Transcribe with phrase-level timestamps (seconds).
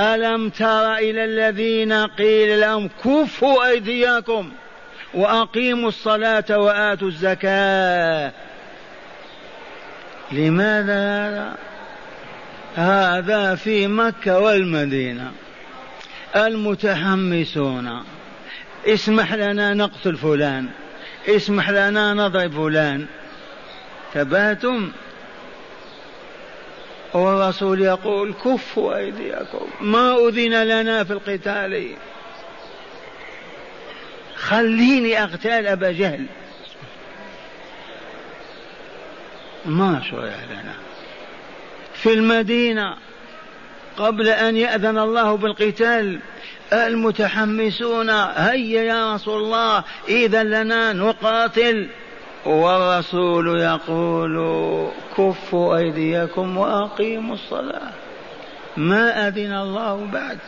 [0.00, 4.52] ألم تر إلى الذين قيل لهم كفوا أيديكم
[5.14, 8.32] وأقيموا الصلاة وآتوا الزكاة.
[10.32, 11.56] لماذا هذا؟
[12.74, 15.32] هذا في مكة والمدينة.
[16.36, 18.04] المتحمسون.
[18.86, 20.68] اسمح لنا نقتل فلان.
[21.28, 23.06] اسمح لنا نضرب فلان.
[24.14, 24.92] تبهتم؟
[27.14, 31.94] والرسول يقول كفوا أيديكم ما أذن لنا في القتال.
[34.36, 36.26] خليني أغتال أبا جهل.
[39.66, 40.74] ما شرع لنا.
[41.94, 42.96] في المدينة
[43.96, 46.20] قبل أن يأذن الله بالقتال
[46.72, 51.88] المتحمسون هيا يا رسول الله إذا لنا نقاتل.
[52.46, 54.36] والرسول يقول
[55.18, 57.90] كفوا أيديكم وأقيموا الصلاة.
[58.76, 60.38] ما أذن الله بعد.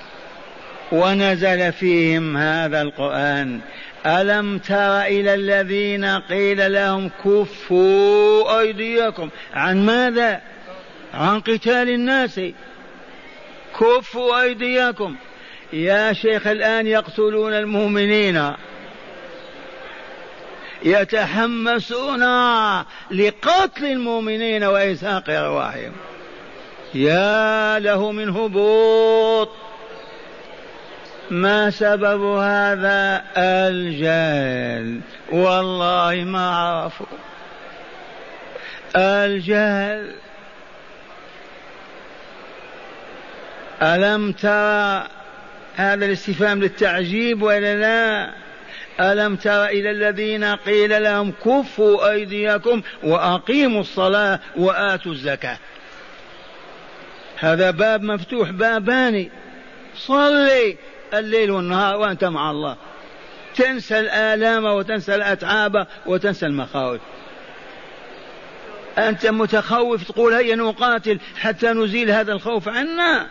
[0.93, 3.61] ونزل فيهم هذا القرآن
[4.07, 10.41] ألم تر إلى الذين قيل لهم كفوا أيديكم عن ماذا؟
[11.15, 12.41] عن قتال الناس.
[13.81, 15.17] كفوا أيديكم.
[15.73, 18.53] يا شيخ الآن يقتلون المؤمنين.
[20.85, 22.23] يتحمسون
[23.11, 25.93] لقتل المؤمنين وإزهاق أرواحهم.
[26.95, 29.49] يا له من هبوط.
[31.31, 35.01] ما سبب هذا؟ الجهل.
[35.33, 37.07] والله ما عرفوا.
[38.97, 40.15] الجهل.
[43.83, 45.09] ألم ترى
[45.77, 48.42] هذا الاستفهام للتعجيب ولا لا؟
[49.01, 55.59] ألم تر إلى الذين قيل لهم كفوا أيديكم وأقيموا الصلاة وآتوا الزكاة.
[57.39, 59.31] هذا باب مفتوح بابان
[59.97, 60.77] صلي
[61.15, 62.77] الليل والنهار وأنت مع الله.
[63.57, 67.01] تنسى الآلام وتنسى الأتعاب وتنسى المخاوف.
[68.99, 73.27] أنت متخوف تقول هيا نقاتل حتى نزيل هذا الخوف عنا.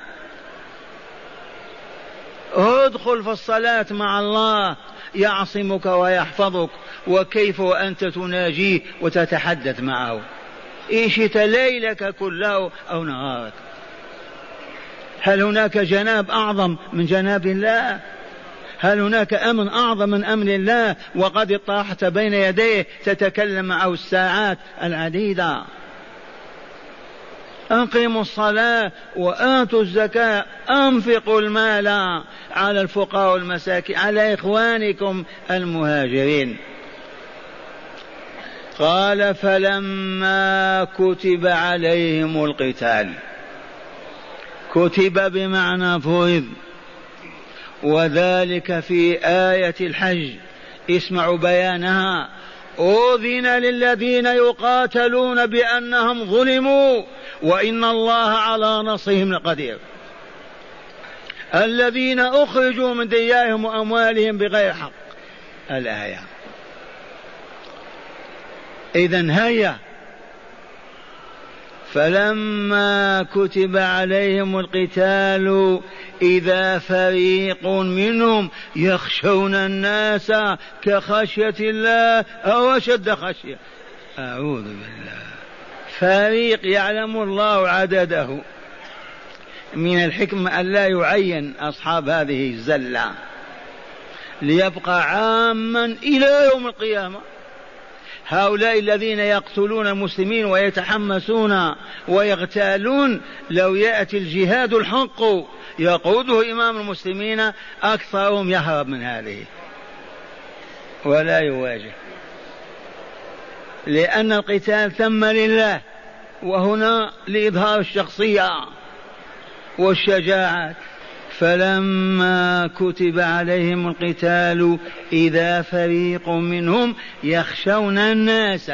[2.54, 4.76] ادخل في الصلاة مع الله.
[5.16, 6.70] يعصمك ويحفظك
[7.08, 10.22] وكيف وأنت تناجيه وتتحدث معه.
[10.92, 13.54] إيشت ليلك كله أو نهارك.
[15.22, 18.00] هل هناك جناب أعظم من جناب الله؟
[18.80, 25.64] هل هناك أمن أعظم من أمن الله؟ وقد اطرحت بين يديه تتكلم معه الساعات العديدة.
[27.72, 31.88] أقيموا الصلاة وآتوا الزكاة أنفقوا المال
[32.52, 36.58] على الفقراء والمساكين على إخوانكم المهاجرين.
[38.80, 43.14] قال فلما كتب عليهم القتال
[44.74, 46.46] كتب بمعنى فرض
[47.84, 50.30] وذلك في آية الحج
[50.90, 52.30] اسمعوا بيانها.
[52.80, 57.04] أذن للذين يقاتلون بأنهم ظلموا
[57.44, 59.78] وإن الله على نصرهم لقدير.
[61.56, 64.92] الذين أخرجوا من ديارهم وأموالهم بغير حق.
[65.72, 66.20] الآية.
[68.96, 69.78] إذا هيا
[71.94, 75.80] فلما كتب عليهم القتال
[76.22, 80.32] إذا فريق منهم يخشون الناس
[80.82, 83.58] كخشية الله أو أشد خشية.
[84.20, 85.22] أعوذ بالله.
[86.00, 88.38] فريق يعلم الله عدده.
[89.74, 93.12] من الحكمة أن لا يعين أصحاب هذه الزلة.
[94.42, 97.20] ليبقى عاما إلى يوم القيامة.
[98.32, 101.76] هؤلاء الذين يقتلون المسلمين ويتحمسون
[102.08, 105.22] ويغتالون لو يأتي الجهاد الحق
[105.80, 107.52] يقوده إمام المسلمين
[107.84, 109.44] أكثرهم يهرب من هذه.
[111.06, 111.92] ولا يواجه.
[113.88, 115.82] لأن القتال ثم لله.
[116.44, 118.50] وهنا لإظهار الشخصية
[119.78, 120.76] والشجاعة
[121.42, 124.78] فلما كتب عليهم القتال
[125.14, 128.70] إذا فريق منهم يخشون الناس.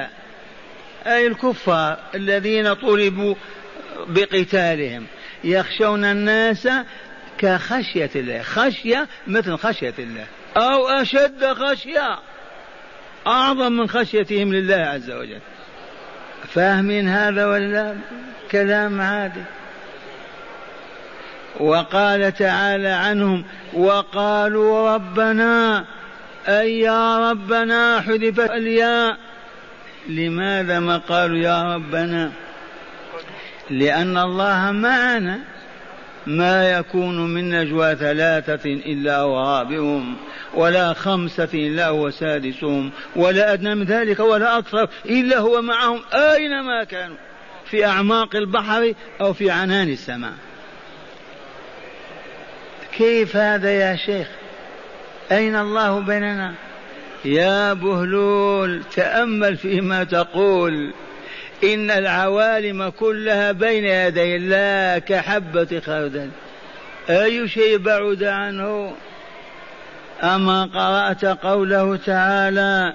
[1.06, 3.36] أي الكفار الذين طلبوا
[4.08, 5.06] بقتالهم.
[5.44, 6.68] يخشون الناس
[7.38, 8.42] كخشية الله.
[8.42, 10.26] خشية مثل خشية الله.
[10.58, 12.20] أو أشد خشية.
[13.28, 15.40] أعظم من خشيتهم لله عز وجل.
[16.48, 17.96] فاهمين هذا ولا
[18.52, 19.44] كلام عادي.
[21.60, 23.44] وقال تعالى عنهم
[23.74, 25.86] وقالوا ربنا
[26.48, 29.18] أي يا ربنا حذفت الياء.
[30.10, 32.32] لماذا ما قالوا يا ربنا؟
[33.70, 35.40] لأن الله معنا.
[36.28, 40.16] ما يكون من نجوى ثلاثة إلا هو رابعهم
[40.54, 46.84] ولا خمسة إلا هو سادسهم ولا أدنى من ذلك ولا أكثر إلا هو معهم أينما
[46.84, 47.18] كانوا
[47.66, 50.34] في أعماق البحر أو في عنان السماء.
[52.98, 54.28] كيف هذا يا شيخ؟
[55.32, 56.54] أين الله بيننا؟
[57.26, 60.94] يا بهلول تأمل فيما تقول.
[61.64, 66.30] إن العوالم كلها بين يدي الله كحبة خردل
[67.10, 68.94] أي شيء بعد عنه؟
[70.24, 72.94] أما قرأت قوله تعالى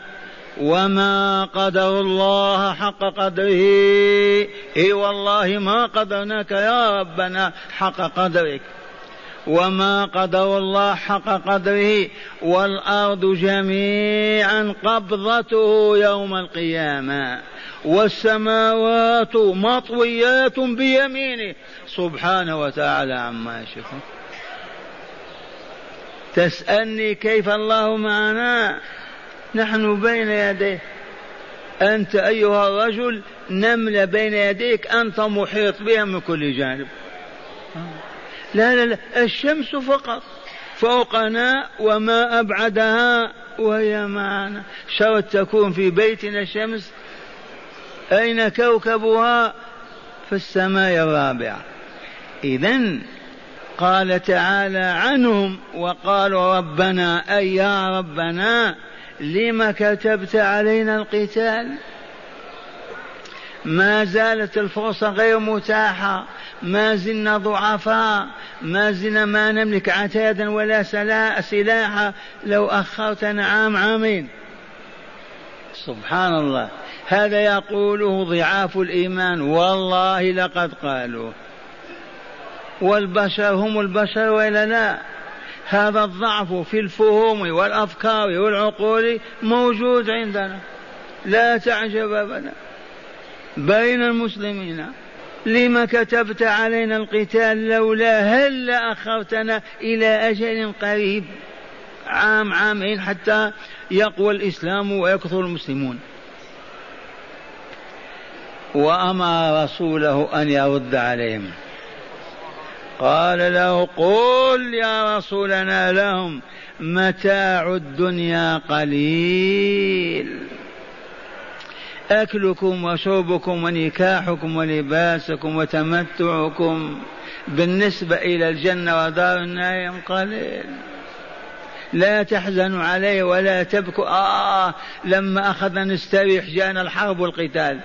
[0.61, 3.63] وما قدر الله حق قدره.
[4.77, 8.61] إي والله ما قدرناك يا ربنا حق قدرك.
[9.47, 12.09] وما قدر الله حق قدره
[12.43, 17.41] والأرض جميعا قبضته يوم القيامة
[17.85, 21.55] والسماوات مطويات بيمينه.
[21.87, 24.01] سبحانه وتعالى عما يشركون.
[26.35, 28.81] تسألني كيف الله معنا؟
[29.55, 30.79] نحن بين يديه.
[31.83, 36.87] أنت أيها الرجل نمله بين يديك أنت محيط بها من كل جانب.
[38.55, 40.23] لا لا لا الشمس فقط
[40.77, 44.63] فوقنا وما أبعدها وهي معنا.
[44.97, 46.93] شرط تكون في بيتنا الشمس
[48.13, 49.55] أين كوكبها؟
[50.29, 51.65] في السماء الرابعة.
[52.45, 52.81] إذا
[53.79, 58.77] قال تعالى عنهم وقالوا ربنا أي يا ربنا
[59.21, 61.69] لم كتبت علينا القتال؟
[63.65, 66.25] ما زالت الفرصة غير متاحة.
[66.63, 68.27] ما زلنا ضعفاء.
[68.63, 70.83] ما زلنا ما نملك عتادا ولا
[71.41, 72.13] سلاحا.
[72.45, 74.29] لو أخرتنا عام عامين.
[75.75, 76.69] سبحان الله.
[77.07, 79.41] هذا يقوله ضعاف الإيمان.
[79.41, 81.33] والله لقد قالوا.
[82.81, 84.99] والبشر هم البشر وإلا لا؟
[85.69, 90.59] هذا الضعف في الفهوم والأفكار والعقول موجود عندنا.
[91.25, 92.53] لا تعجب أبدا.
[93.57, 94.87] بين المسلمين.
[95.47, 101.25] لم كتبت علينا القتال لولا هل أخرتنا إلى أجل قريب؟
[102.07, 103.53] عام عامين حتى
[103.91, 106.01] يقوى الإسلام ويكثر المسلمون.
[108.75, 111.51] وأمر رسوله أن يرد عليهم.
[112.99, 116.41] قال له قل يا رسولنا لهم
[116.81, 120.39] متاع الدنيا قليل.
[122.13, 127.03] أكلكم وشربكم ونكاحكم ولباسكم وتمتعكم
[127.49, 130.65] بالنسبة إلى الجنة ودار النعيم قليل.
[131.93, 134.07] لا تحزنوا عليه ولا تبكوا.
[134.07, 134.75] آه
[135.05, 137.81] لما أخذنا نستريح جاءنا الحرب والقتال.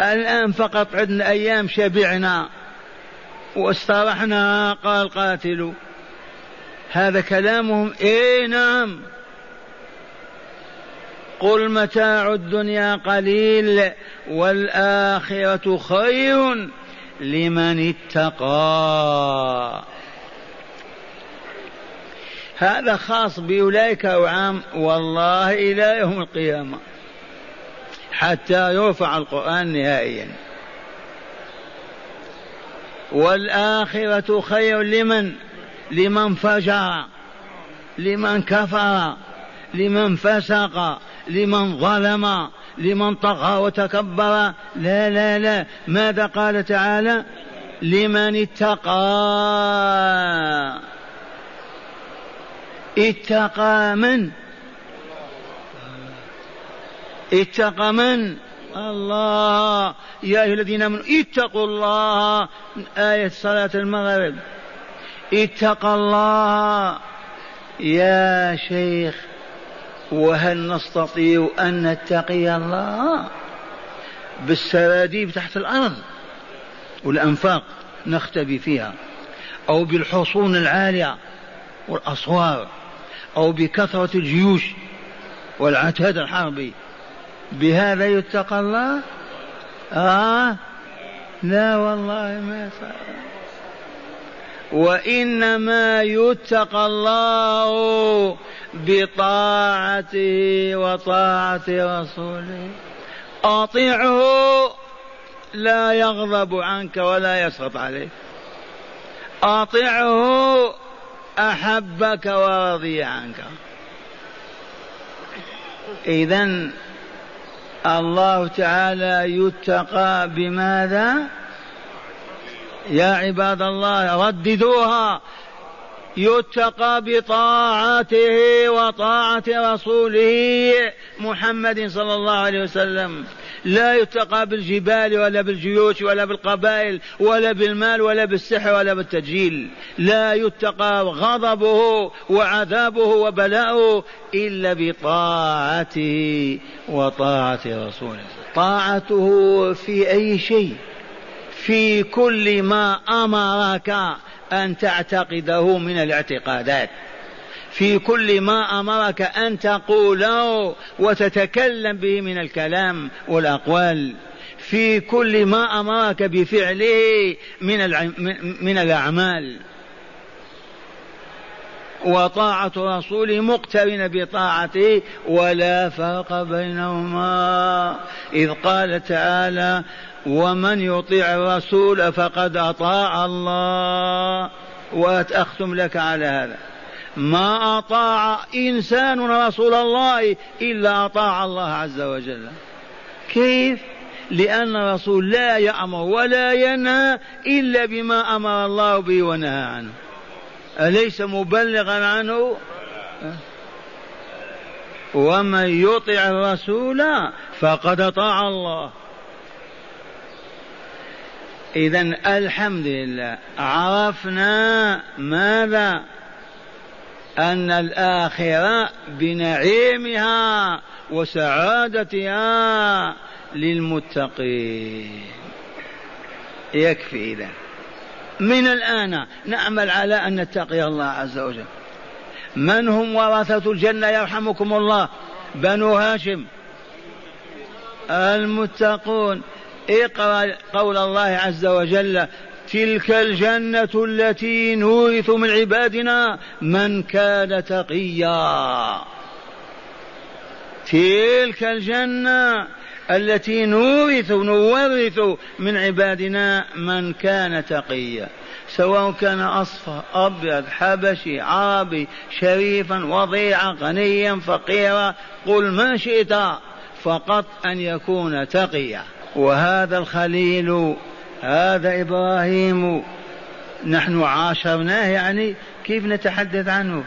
[0.00, 2.48] الآن فقط عندنا أيام شبعنا
[3.56, 5.72] واسترحنا قال قاتلوا.
[6.92, 9.00] هذا كلامهم؟ إي نعم.
[11.42, 13.92] قل متاع الدنيا قليل
[14.30, 16.68] والآخرة خير
[17.20, 19.82] لمن اتقى.
[22.58, 26.78] هذا خاص بأولئك وعام والله إلى يوم القيامة
[28.12, 30.28] حتى يرفع القرآن نهائيا.
[33.12, 35.32] والآخرة خير لمن؟
[35.90, 37.04] لمن فجر
[37.98, 39.16] لمن كفر
[39.74, 40.98] لمن فسق
[41.28, 42.48] لمن ظلم
[42.78, 44.52] لمن طغى وتكبر.
[44.76, 45.66] لا لا لا.
[45.88, 47.24] ماذا قال تعالى؟
[47.82, 48.92] لمن اتقى.
[52.98, 54.30] اتقى من؟
[57.32, 58.36] اتقى من؟
[58.76, 59.94] الله.
[60.22, 62.48] يا أيها الذين آمنوا اتقوا الله.
[62.98, 64.34] آية صلاة المغرب.
[65.32, 66.98] اتقى الله.
[67.80, 69.31] يا شيخ.
[70.12, 73.24] وهل نستطيع أن نتقي الله
[74.46, 75.94] بالسراديب تحت الأرض
[77.04, 77.62] والأنفاق
[78.06, 78.92] نختبي فيها
[79.68, 81.16] أو بالحصون العالية
[81.88, 82.68] والأسوار
[83.36, 84.62] أو بكثرة الجيوش
[85.58, 86.72] والعتاد الحربي
[87.52, 89.00] بهذا يتقى الله؟
[89.92, 90.56] آه.
[91.42, 92.92] لا والله ما صار
[94.72, 98.36] وإنما يتقى الله
[98.74, 102.70] بطاعته وطاعة رسوله
[103.44, 104.22] أطيعه
[105.54, 108.08] لا يغضب عنك ولا يسخط عليك.
[109.42, 110.74] أطيعه
[111.38, 113.44] أحبك ورضي عنك.
[116.06, 116.70] إذا
[117.86, 121.16] الله تعالى يتقى بماذا؟
[122.90, 125.20] يا عباد الله رددوها.
[126.16, 130.72] يتقى بطاعته وطاعة رسوله
[131.20, 133.24] محمد صلى الله عليه وسلم.
[133.64, 139.68] لا يتقى بالجبال ولا بالجيوش ولا بالقبائل ولا بالمال ولا بالسحر ولا بالتجيل.
[139.98, 144.04] لا يتقى غضبه وعذابه وبلاؤه
[144.34, 148.24] إلا بطاعته وطاعة رسوله.
[148.54, 150.76] طاعته في أي شيء؟
[151.52, 154.16] في كل ما أمرك
[154.52, 156.90] أن تعتقده من الاعتقادات.
[157.70, 164.14] في كل ما أمرك أن تقوله وتتكلم به من الكلام والأقوال.
[164.58, 167.78] في كل ما أمرك بفعله من
[168.64, 169.56] من الأعمال.
[172.04, 177.96] وطاعة رسوله مقترنة بطاعته ولا فرق بينهما.
[178.32, 179.84] إذ قال تعالى
[180.26, 184.50] ومن يطيع الرسول فقد أطاع الله.
[184.92, 186.56] وأتأختم لك على هذا.
[187.16, 192.48] ما أطاع إنسان رسول الله إلا أطاع الله عز وجل.
[193.32, 193.80] كيف؟
[194.30, 199.90] لأن الرسول لا يأمر ولا ينهى إلا بما أمر الله به ونهى عنه.
[200.80, 202.56] أليس مبلغا عنه؟
[205.14, 207.02] ومن يطع الرسول
[207.60, 208.90] فقد أطاع الله.
[211.76, 213.38] إذا الحمد لله.
[213.58, 216.02] عرفنا ماذا؟
[217.38, 222.36] أن الآخرة بنعيمها وسعادتها
[223.54, 225.22] للمتقين.
[226.74, 227.48] يكفي إذا
[228.40, 231.64] من الآن نعمل على أن نتقي الله عز وجل.
[232.56, 235.08] من هم ورثة الجنة يرحمكم الله؟
[235.54, 236.44] بنو هاشم.
[238.10, 239.42] المتقون.
[239.92, 242.26] اقرأ قول الله عز وجل
[242.72, 249.00] تلك الجنة التي نورث من عبادنا من كان تقيا.
[250.90, 252.66] تلك الجنة
[253.10, 255.20] التي نورث نورث
[255.58, 258.28] من عبادنا من كان تقيا.
[258.68, 262.08] سواء كان أصفر أبيض حبشي عربي
[262.40, 265.14] شريفا وضيعا غنيا فقيرا
[265.46, 266.34] قل ما شئت
[267.02, 269.02] فقط أن يكون تقيا.
[269.36, 270.96] وهذا الخليل
[271.42, 273.02] هذا إبراهيم.
[273.86, 277.04] نحن عاشرناه يعني كيف نتحدث عنه؟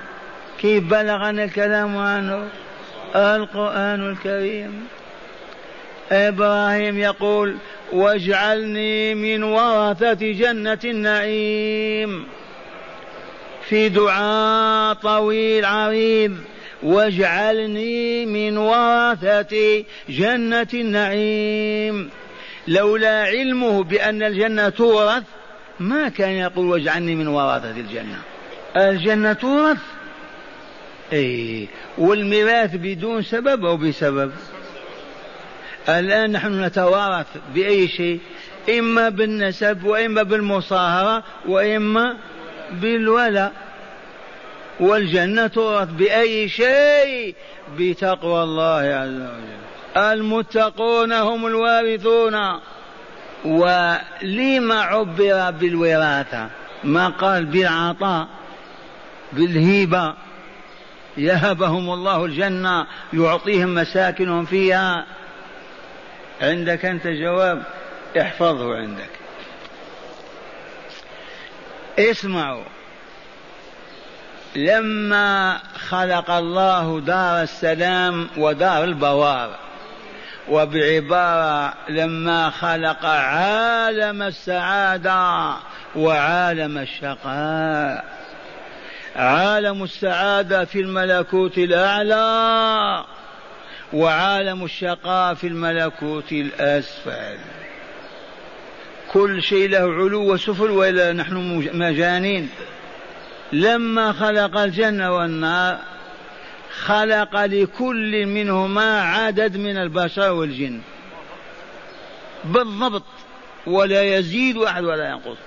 [0.60, 2.48] كيف بلغنا الكلام عنه؟
[3.16, 4.88] القرآن الكريم.
[6.12, 7.56] إبراهيم يقول
[7.92, 12.26] واجعلني من ورثة جنة النعيم.
[13.70, 16.38] في دعاء طويل عريض.
[16.86, 22.10] واجعلني من ورثة جنة النعيم.
[22.68, 25.24] لولا علمه بأن الجنة تورث
[25.80, 28.20] ما كان يقول واجعلني من ورثة الجنة.
[28.78, 29.78] الجنة تورث.
[31.14, 34.32] أي والميراث بدون سبب أو بسبب؟
[35.90, 38.20] الآن نحن نتوارث بأي شيء؟
[38.80, 42.18] إما بالنسب وإما بالمصاهرة وإما
[42.72, 43.65] بالولاء.
[44.80, 47.36] والجنة تورث بأي شيء
[47.78, 49.66] بتقوى الله عز وجل.
[49.98, 52.60] المتقون هم الوارثون.
[53.46, 56.50] ولما عبر بالوراثة
[56.84, 58.28] ما قال بالعطاء
[59.34, 60.14] بالهبة
[61.18, 65.06] يهبهم الله الجنة يعطيهم مساكنهم فيها.
[66.42, 67.64] عندك أنت جواب؟
[68.22, 69.10] احفظه عندك.
[72.00, 72.75] اسمعوا.
[74.56, 75.60] لما
[75.90, 79.50] خلق الله دار السلام ودار البوار
[80.50, 85.54] وبعبارة لما خلق عالم السعادة
[85.96, 88.06] وعالم الشقاء.
[89.16, 93.04] عالم السعادة في الملكوت الأعلى
[93.94, 97.38] وعالم الشقاء في الملكوت الأسفل.
[99.14, 102.50] كل شيء له علو وسفل وإلا نحن مجانين.
[103.56, 105.80] لما خلق الجنة والنار
[106.86, 110.82] خلق لكل منهما عدد من البشر والجن.
[112.46, 113.04] بالضبط
[113.68, 115.38] ولا يزيد أحد ولا ينقص.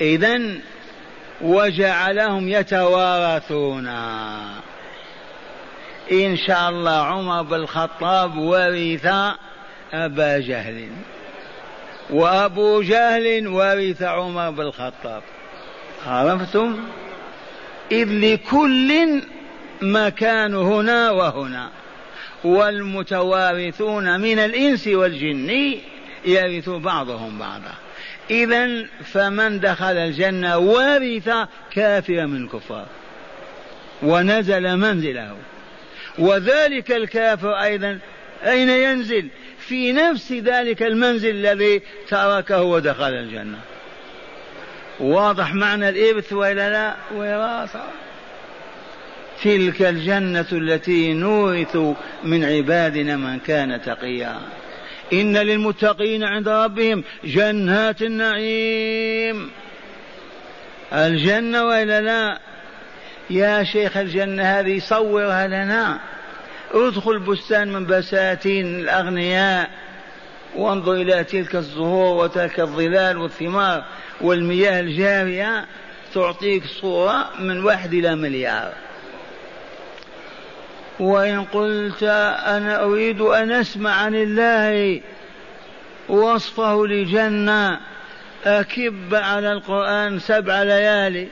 [0.00, 0.40] إذا
[1.40, 3.88] وجعلهم يتوارثون.
[6.12, 9.06] إن شاء الله عمر بن الخطاب ورث
[9.92, 10.88] أبا جهل.
[12.10, 15.22] وأبو جهل ورث عمر بن الخطاب.
[16.06, 16.76] عرفتم؟
[17.92, 19.22] إذ لكل
[19.82, 21.70] مكان هنا وهنا.
[22.44, 25.78] والمتوارثون من الإنس والجن
[26.24, 27.74] يرث بعضهم بعضا.
[28.30, 31.30] إذا فمن دخل الجنة ورث
[31.70, 32.86] كافرا من الكفار.
[34.02, 35.36] ونزل منزله.
[36.18, 37.98] وذلك الكافر أيضا
[38.46, 43.58] أين ينزل؟ في نفس ذلك المنزل الذي تركه ودخل الجنة.
[45.00, 47.82] واضح معنى الإرث وإلا لا؟ وراثة.
[49.44, 51.76] تلك الجنة التي نورث
[52.24, 54.40] من عبادنا من كان تقيا.
[55.12, 59.50] إن للمتقين عند ربهم جنات النعيم.
[60.92, 62.38] الجنة وإلا لا؟
[63.30, 65.98] يا شيخ الجنة هذه صورها لنا.
[66.74, 69.70] ادخل بستان من بساتين الأغنياء.
[70.56, 73.84] وانظر إلى تلك الزهور وتلك الظلال والثمار
[74.20, 75.66] والمياه الجارية
[76.14, 78.72] تعطيك صورة من واحد إلى مليار.
[81.00, 82.02] وإن قلت
[82.46, 85.00] أنا أريد أن أسمع عن الله
[86.08, 87.80] وصفه لجنة
[88.44, 91.28] أكب على القرآن سبع ليالي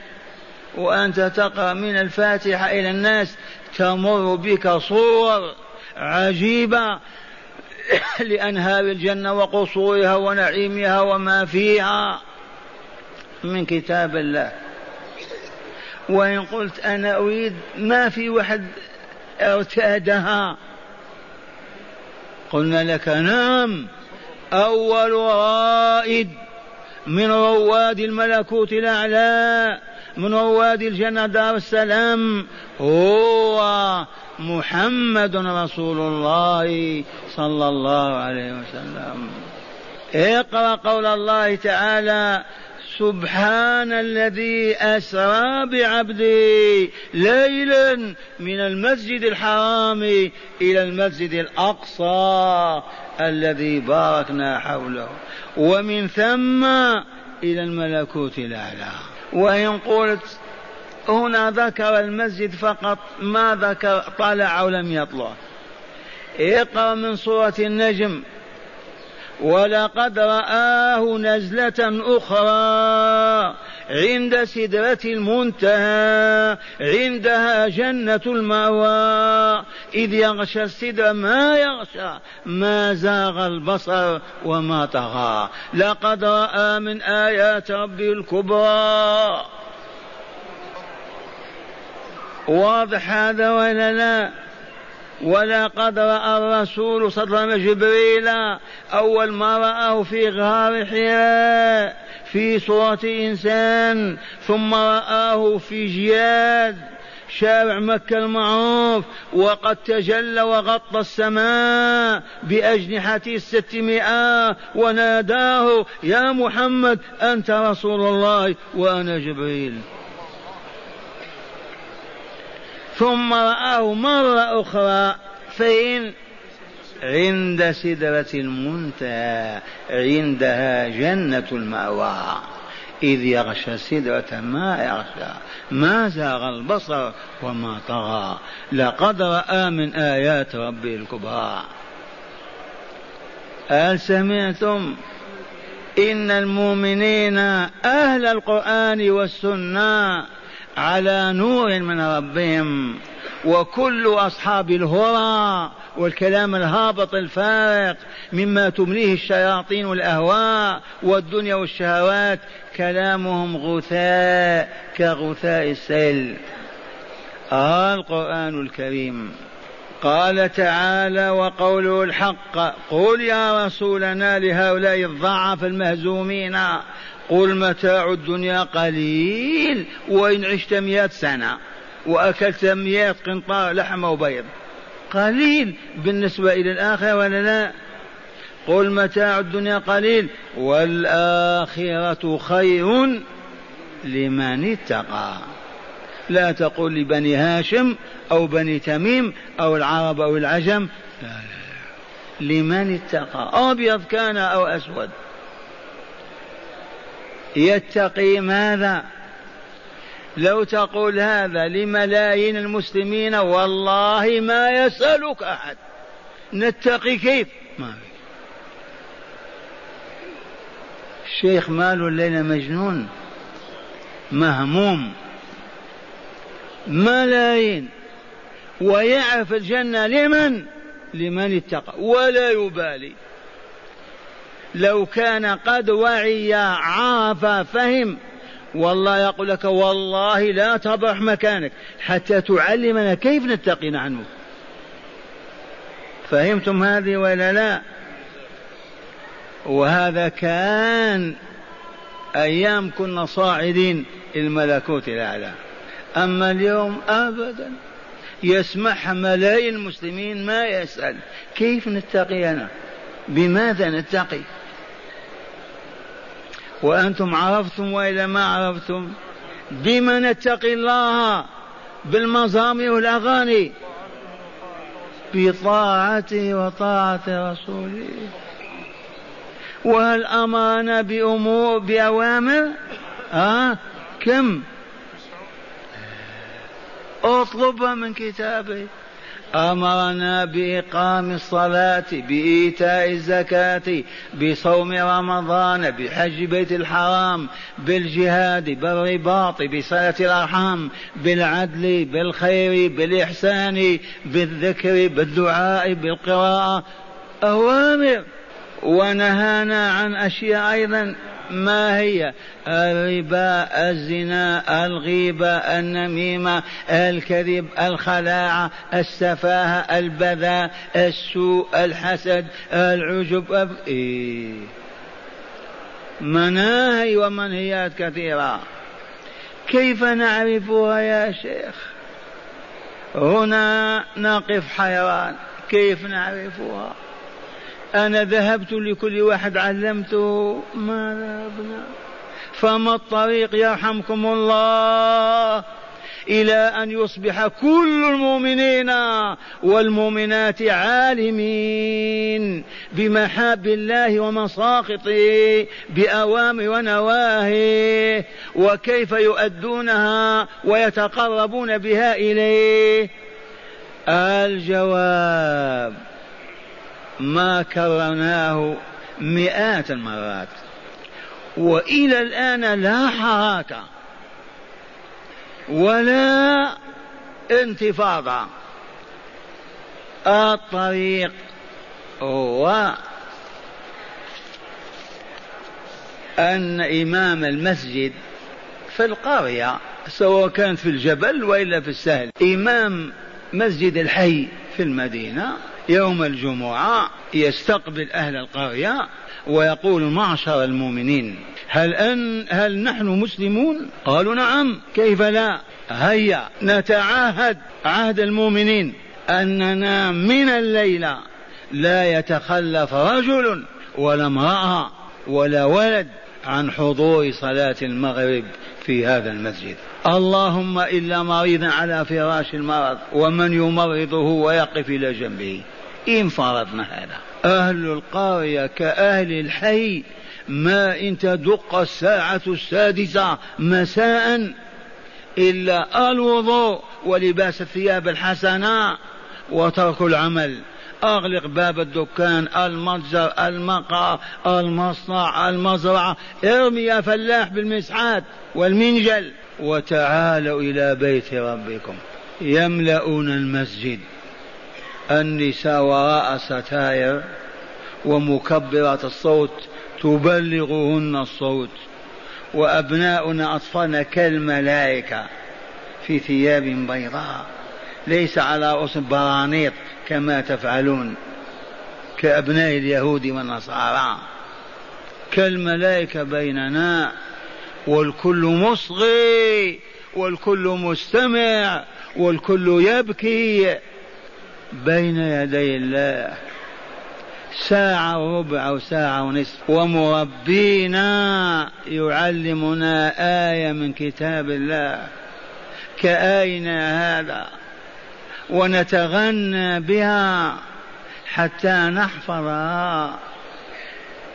[0.75, 3.37] وأنت تقرأ من الفاتحة إلى الناس
[3.77, 5.55] تمر بك صور
[5.97, 6.99] عجيبة
[8.29, 12.21] لأنهار الجنة وقصورها ونعيمها وما فيها
[13.43, 14.51] من كتاب الله.
[16.09, 18.67] وإن قلت أنا أريد ما في واحد
[19.41, 20.57] أرتادها.
[22.51, 23.87] قلنا لك نعم
[24.53, 26.29] أول رائد
[27.07, 29.79] من رواد الملكوت الأعلى
[30.17, 32.47] من رواد الجنة دار السلام
[32.81, 34.05] هو
[34.39, 37.03] محمد رسول الله
[37.35, 39.29] صلى الله عليه وسلم.
[40.15, 42.43] اقرأ قول الله تعالى
[42.97, 50.03] سبحان الذي أسرى بعبده ليلا من المسجد الحرام
[50.61, 52.81] إلى المسجد الأقصى
[53.21, 55.09] الذي باركنا حوله.
[55.57, 56.65] ومن ثم
[57.43, 58.91] إلى الملكوت الأعلى.
[59.33, 60.39] وإن قلت
[61.07, 65.33] هنا ذكر المسجد فقط ما ذكر طلع أو لم يطلع.
[66.39, 68.23] اقرأ من سورة النجم.
[69.41, 73.55] ولقد رآه نزلة أخرى
[73.89, 79.65] عند سدرة المنتهى عندها جنة المأوى.
[79.93, 85.49] إذ يغشى السدر ما يغشى؟ ما زاغ البصر وما طغى.
[85.73, 89.45] لقد رأى من آيات ربه الكبرى.
[92.47, 94.31] واضح هذا ولا لا؟
[95.23, 98.27] ولقد رأى الرسول صلى الله عليه وسلم جبريل
[98.93, 106.77] أول ما رآه في غار حراء في صورة إنسان ثم رآه في جياد
[107.39, 118.55] شارع مكة المعروف وقد تجلى وغطى السماء بأجنحته الستمائة وناداه يا محمد أنت رسول الله
[118.75, 119.81] وأنا جبريل.
[122.97, 125.15] ثم رآه مرة أخرى
[125.57, 126.13] فين
[127.03, 132.37] عند سدرة المنتهى عندها جنة المأوى.
[133.03, 135.31] إذ يغشى السدرة ما يغشى
[135.71, 138.39] ما زاغ البصر وما طغى.
[138.71, 141.63] لقد رأى من آيات ربه الكبرى.
[143.69, 144.95] هل سمعتم؟
[145.97, 147.37] إن المؤمنين
[147.85, 150.25] أهل القرآن والسنة
[150.77, 152.95] على نور من ربهم.
[153.45, 157.97] وكل أصحاب الهرى والكلام الهابط الفارق
[158.33, 162.39] مما تمليه الشياطين والأهواء والدنيا والشهوات
[162.75, 166.37] كلامهم غثاء كغثاء السيل.
[167.51, 169.31] آه القرآن الكريم.
[170.03, 172.57] قال تعالى وقوله الحق
[172.89, 176.55] قل يا رسولنا لهؤلاء الضعف المهزومين
[177.29, 181.57] قل متاع الدنيا قليل وإن عشت مئة سنة
[182.05, 184.45] وأكلت مئة قنطار لحم وبيض.
[185.11, 187.71] قليل بالنسبة إلى الآخرة ولا لا؟
[188.67, 193.21] قل متاع الدنيا قليل والآخرة خير
[194.03, 195.52] لمن اتقى.
[196.29, 197.95] لا تقل لبني هاشم
[198.31, 200.87] أو بني تميم أو العرب أو العجم.
[201.21, 201.33] لا لا
[202.39, 202.53] لا.
[202.53, 205.09] لمن اتقى؟ أبيض كان أو أسود؟
[207.55, 209.05] يتقي ماذا؟
[210.37, 215.77] لو تقول هذا لملايين المسلمين والله ما يسألك أحد.
[216.53, 217.47] نتقي كيف؟
[217.79, 217.93] ما
[221.25, 223.07] الشيخ ماله الليلة مجنون
[224.31, 225.13] مهموم.
[226.87, 227.89] ملايين.
[228.81, 230.65] ويعرف الجنة لمن؟
[231.13, 231.93] لمن اتقى.
[231.99, 233.11] ولا يبالي.
[234.75, 238.17] لو كان قد وعي عرف فهم.
[238.75, 241.71] والله يقول لك والله لا تبرح مكانك.
[241.99, 244.23] حتى تعلمنا كيف نتقي عنه.
[246.29, 247.81] فهمتم هذه ولا لا؟
[249.65, 251.35] وهذا كان
[252.35, 255.51] أيام كنا صاعدين الملكوت الأعلى.
[256.17, 257.71] أما اليوم أبدا.
[258.43, 261.15] يسمعها ملايين المسلمين ما يسأل.
[261.55, 262.67] كيف نتقي أنا؟
[263.27, 264.41] بماذا نتقي؟
[266.83, 269.11] وأنتم عرفتم وإلا ما عرفتم؟
[269.71, 271.45] بما نتقي الله
[272.05, 273.71] بالمزامير والأغاني.
[275.33, 278.09] بطاعته وطاعة رسوله.
[279.85, 282.67] وهل أمرنا بأمور بأوامر؟
[283.31, 283.77] ها؟
[284.19, 284.61] كم؟
[287.23, 288.87] اطلبها من كتابه
[289.55, 294.03] أمرنا بإقام الصلاة بإيتاء الزكاة
[294.41, 306.83] بصوم رمضان بحج بيت الحرام بالجهاد بالرباط بصلة الأرحام بالعدل بالخير بالإحسان بالذكر بالدعاء بالقراءة.
[307.43, 308.23] أوامر.
[308.83, 311.15] ونهانا عن أشياء أيضا.
[311.53, 312.33] ما هي؟
[312.67, 324.53] الربا الزنا الغيبة النميمة الكذب الخلاعة السفاهة البذاء السوء الحسد العجب إيه.
[326.21, 328.59] مناهي ومنهيات كثيرة.
[329.67, 331.75] كيف نعرفها يا شيخ؟
[333.15, 335.35] هنا نقف حيران.
[335.69, 336.93] كيف نعرفها؟
[337.95, 341.83] أنا ذهبت لكل واحد علمته ما ذهبنا
[342.53, 345.63] فما الطريق يرحمكم الله
[346.27, 348.91] إلى أن يصبح كل المؤمنين
[349.63, 358.23] والمؤمنات عالمين بمحاب الله ومساقطه بأوامر ونواهي
[358.55, 363.09] وكيف يؤدونها ويتقربون بها إليه؟
[364.09, 365.93] الجواب
[367.19, 368.75] ما كررناه
[369.21, 370.47] مئات المرات.
[371.57, 373.77] وإلى الآن لا حراك
[375.69, 376.77] ولا
[377.51, 378.45] انتفاضة.
[380.27, 381.31] الطريق
[382.21, 382.93] هو
[386.39, 388.11] أن إمام المسجد
[388.95, 393.13] في القرية سواء كان في الجبل وإلا في السهل إمام
[393.53, 394.47] مسجد الحي
[394.77, 395.57] في المدينة
[395.89, 399.07] يوم الجمعة يستقبل أهل القرية
[399.47, 408.19] ويقول معشر المؤمنين هل أن هل نحن مسلمون؟ قالوا نعم كيف لا؟ هيا نتعاهد عهد
[408.19, 408.93] المؤمنين
[409.29, 411.17] أننا من الليلة
[411.71, 413.63] لا يتخلف رجل
[413.97, 414.91] ولا امرأة
[415.27, 416.07] ولا ولد
[416.45, 418.43] عن حضور صلاة المغرب
[418.85, 419.75] في هذا المسجد
[420.07, 425.61] اللهم إلا مريضا على فراش المرض ومن يمرضه ويقف إلى جنبه
[426.07, 427.19] إن فرضنا هذا.
[427.45, 430.03] أهل القرية كأهل الحي
[430.47, 434.53] ما إن تدق الساعة السادسة مساء
[435.37, 438.97] إلا الوضوء ولباس الثياب الحسنة
[439.51, 440.59] وترك العمل.
[441.03, 446.17] أغلق باب الدكان المتجر المقهى المصنع المزرعة.
[446.45, 448.23] ارمي يا فلاح بالمسحات
[448.55, 449.31] والمنجل.
[449.59, 451.95] وتعالوا إلى بيت ربكم.
[452.41, 453.99] يملؤون المسجد.
[455.11, 457.23] النساء وراء ستاير
[458.05, 459.67] ومكبرات الصوت
[460.01, 461.69] تبلغهن الصوت
[462.53, 465.27] وأبناؤنا أطفالنا كالملائكة
[466.07, 467.45] في ثياب بيضاء
[468.07, 469.73] ليس على رؤوس برانيط
[470.07, 471.15] كما تفعلون
[472.17, 474.17] كأبناء اليهود والنصارى.
[475.31, 477.11] كالملائكة بيننا
[477.87, 479.79] والكل مصغي
[480.13, 481.83] والكل مستمع
[482.15, 483.77] والكل يبكي
[484.85, 486.33] بين يدي الله.
[487.67, 489.69] ساعة وربع أو ساعة ونصف.
[489.69, 493.13] ومربينا يعلمنا
[493.51, 495.07] آية من كتاب الله.
[495.99, 497.47] كآينا هذا؟
[498.49, 500.57] ونتغنى بها
[501.33, 503.19] حتى نحفظها.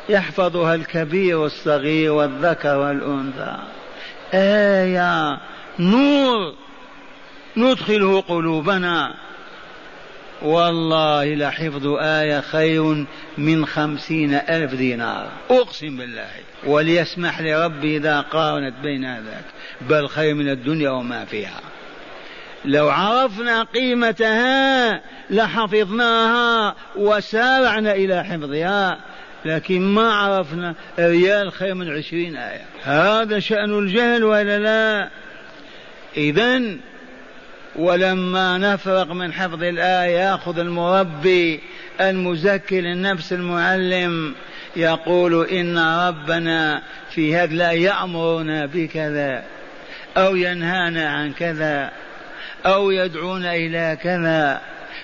[0.08, 3.56] يحفظها الكبير والصغير والذكر والأنثى.
[4.34, 5.38] آية
[5.78, 6.54] نور.
[7.56, 9.14] ندخله قلوبنا.
[10.42, 13.06] والله لحفظ آية خير
[13.38, 15.28] من خمسين ألف دينار.
[15.50, 16.28] أقسم بالله.
[16.66, 19.44] وليسمح لربي إذا قارنت بين ذاك
[19.80, 21.60] بل خير من الدنيا وما فيها.
[22.64, 28.98] لو عرفنا قيمتها لحفظناها وسارعنا إلى حفظها
[29.44, 32.64] لكن ما عرفنا ريال خير من عشرين آية.
[32.82, 35.08] هذا شأن الجهل ولا لا؟
[36.16, 36.78] إذا
[37.76, 41.60] ولما نفرق من حفظ الآية يأخذ المربي
[42.00, 44.34] المزكي للنفس المعلم
[44.76, 49.44] يقول إن ربنا في هذا لا يأمرنا بكذا
[50.16, 51.90] أو ينهانا عن كذا
[52.66, 54.60] أو يدعونا إلى كذا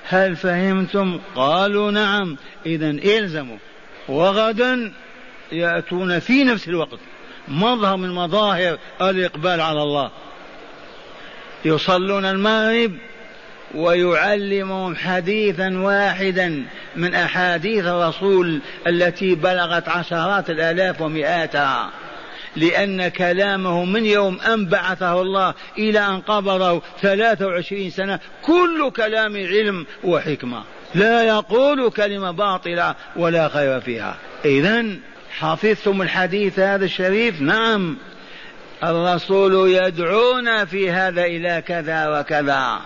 [0.09, 2.37] هل فهمتم؟ قالوا نعم.
[2.67, 3.57] إذا إلزموا.
[4.09, 4.93] وغدا
[5.53, 6.99] يأتون في نفس الوقت.
[7.49, 10.11] مظهر من مظاهر الإقبال على الله.
[11.65, 12.93] يصلون المغرب
[13.75, 16.65] ويعلمهم حديثا واحدا
[16.97, 21.91] من أحاديث الرسول التي بلغت عشرات الآلاف ومئاتها.
[22.57, 29.37] لأن كلامه من يوم أن بعثه الله إلى أن قبضه ثلاثة وعشرين سنة كل كلام
[29.37, 30.63] علم وحكمة.
[30.95, 34.17] لا يقول كلمة باطلة ولا خير فيها.
[34.45, 34.85] إذا
[35.39, 37.97] حفظتم الحديث هذا الشريف؟ نعم.
[38.85, 42.81] الرسول يدعونا في هذا إلى كذا وكذا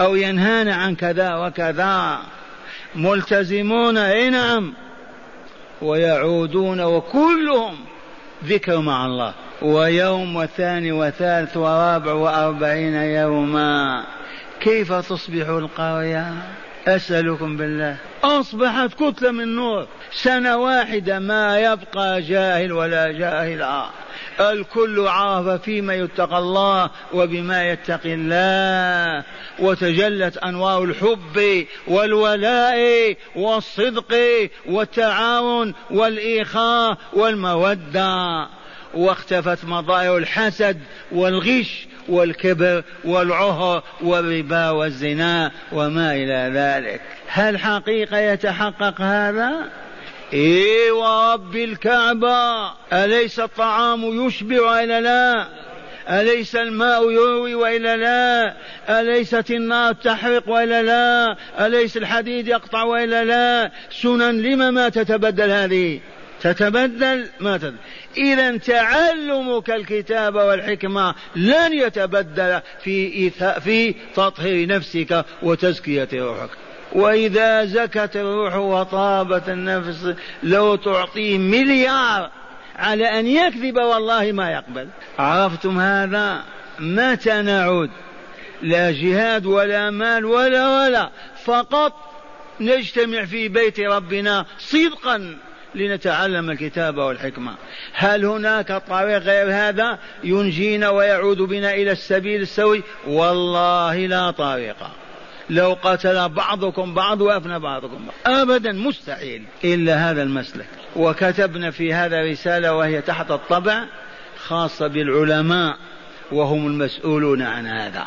[0.00, 2.18] أو ينهانا عن كذا وكذا
[2.94, 4.74] ملتزمون أي نعم
[5.82, 7.76] ويعودون وكلهم
[8.44, 9.34] ذكر مع الله.
[9.62, 14.04] ويوم وثاني وثالث ورابع وأربعين يوما
[14.60, 16.32] كيف تصبح القرية؟
[16.86, 17.96] أسألكم بالله.
[18.24, 19.86] أصبحت كتلة من نور.
[20.12, 23.82] سنة واحدة ما يبقى جاهل ولا جاهل.
[24.40, 29.24] الكل عرف فيما يتقى الله وبما يتقي الله.
[29.58, 34.14] وتجلت انوار الحب والولاء والصدق
[34.66, 38.48] والتعاون والاخاء والمودة.
[38.96, 40.78] واختفت مظاهر الحسد
[41.12, 47.00] والغش والكبر والعهر والربا والزنا وما إلى ذلك.
[47.26, 49.52] هل حقيقة يتحقق هذا؟
[50.32, 55.48] اي ورب الكعبة أليس الطعام يشبع وإلا لا؟
[56.10, 58.54] أليس الماء يروي وإلا لا؟
[59.00, 66.00] أليست النار تحرق وإلا لا؟ أليس الحديد يقطع وإلا لا؟ سنن لم ما تتبدل هذه؟
[66.52, 67.76] تتبدل ما تتبدل
[68.16, 73.30] إذا تعلمك الكتاب والحكمة لن يتبدل في
[73.60, 76.50] في تطهير نفسك وتزكية روحك.
[76.92, 82.30] وإذا زكت الروح وطابت النفس لو تعطيه مليار
[82.76, 84.88] على أن يكذب والله ما يقبل.
[85.18, 86.44] عرفتم هذا؟
[86.78, 87.90] متى نعود؟
[88.62, 91.10] لا جهاد ولا مال ولا ولا.
[91.44, 91.92] فقط
[92.60, 95.36] نجتمع في بيت ربنا صدقا.
[95.76, 97.54] لنتعلم الكتاب والحكمة.
[97.92, 104.76] هل هناك طريق غير هذا؟ ينجينا ويعود بنا إلى السبيل السوي؟ والله لا طريق.
[105.50, 108.36] لو قتل بعضكم بعض وأفنى بعضكم بعض.
[108.36, 109.44] ابدا مستحيل.
[109.64, 110.66] إلا هذا المسلك.
[110.96, 113.84] وكتبنا في هذا رسالة وهي تحت الطبع
[114.46, 115.76] خاصة بالعلماء
[116.32, 118.06] وهم المسؤولون عن هذا.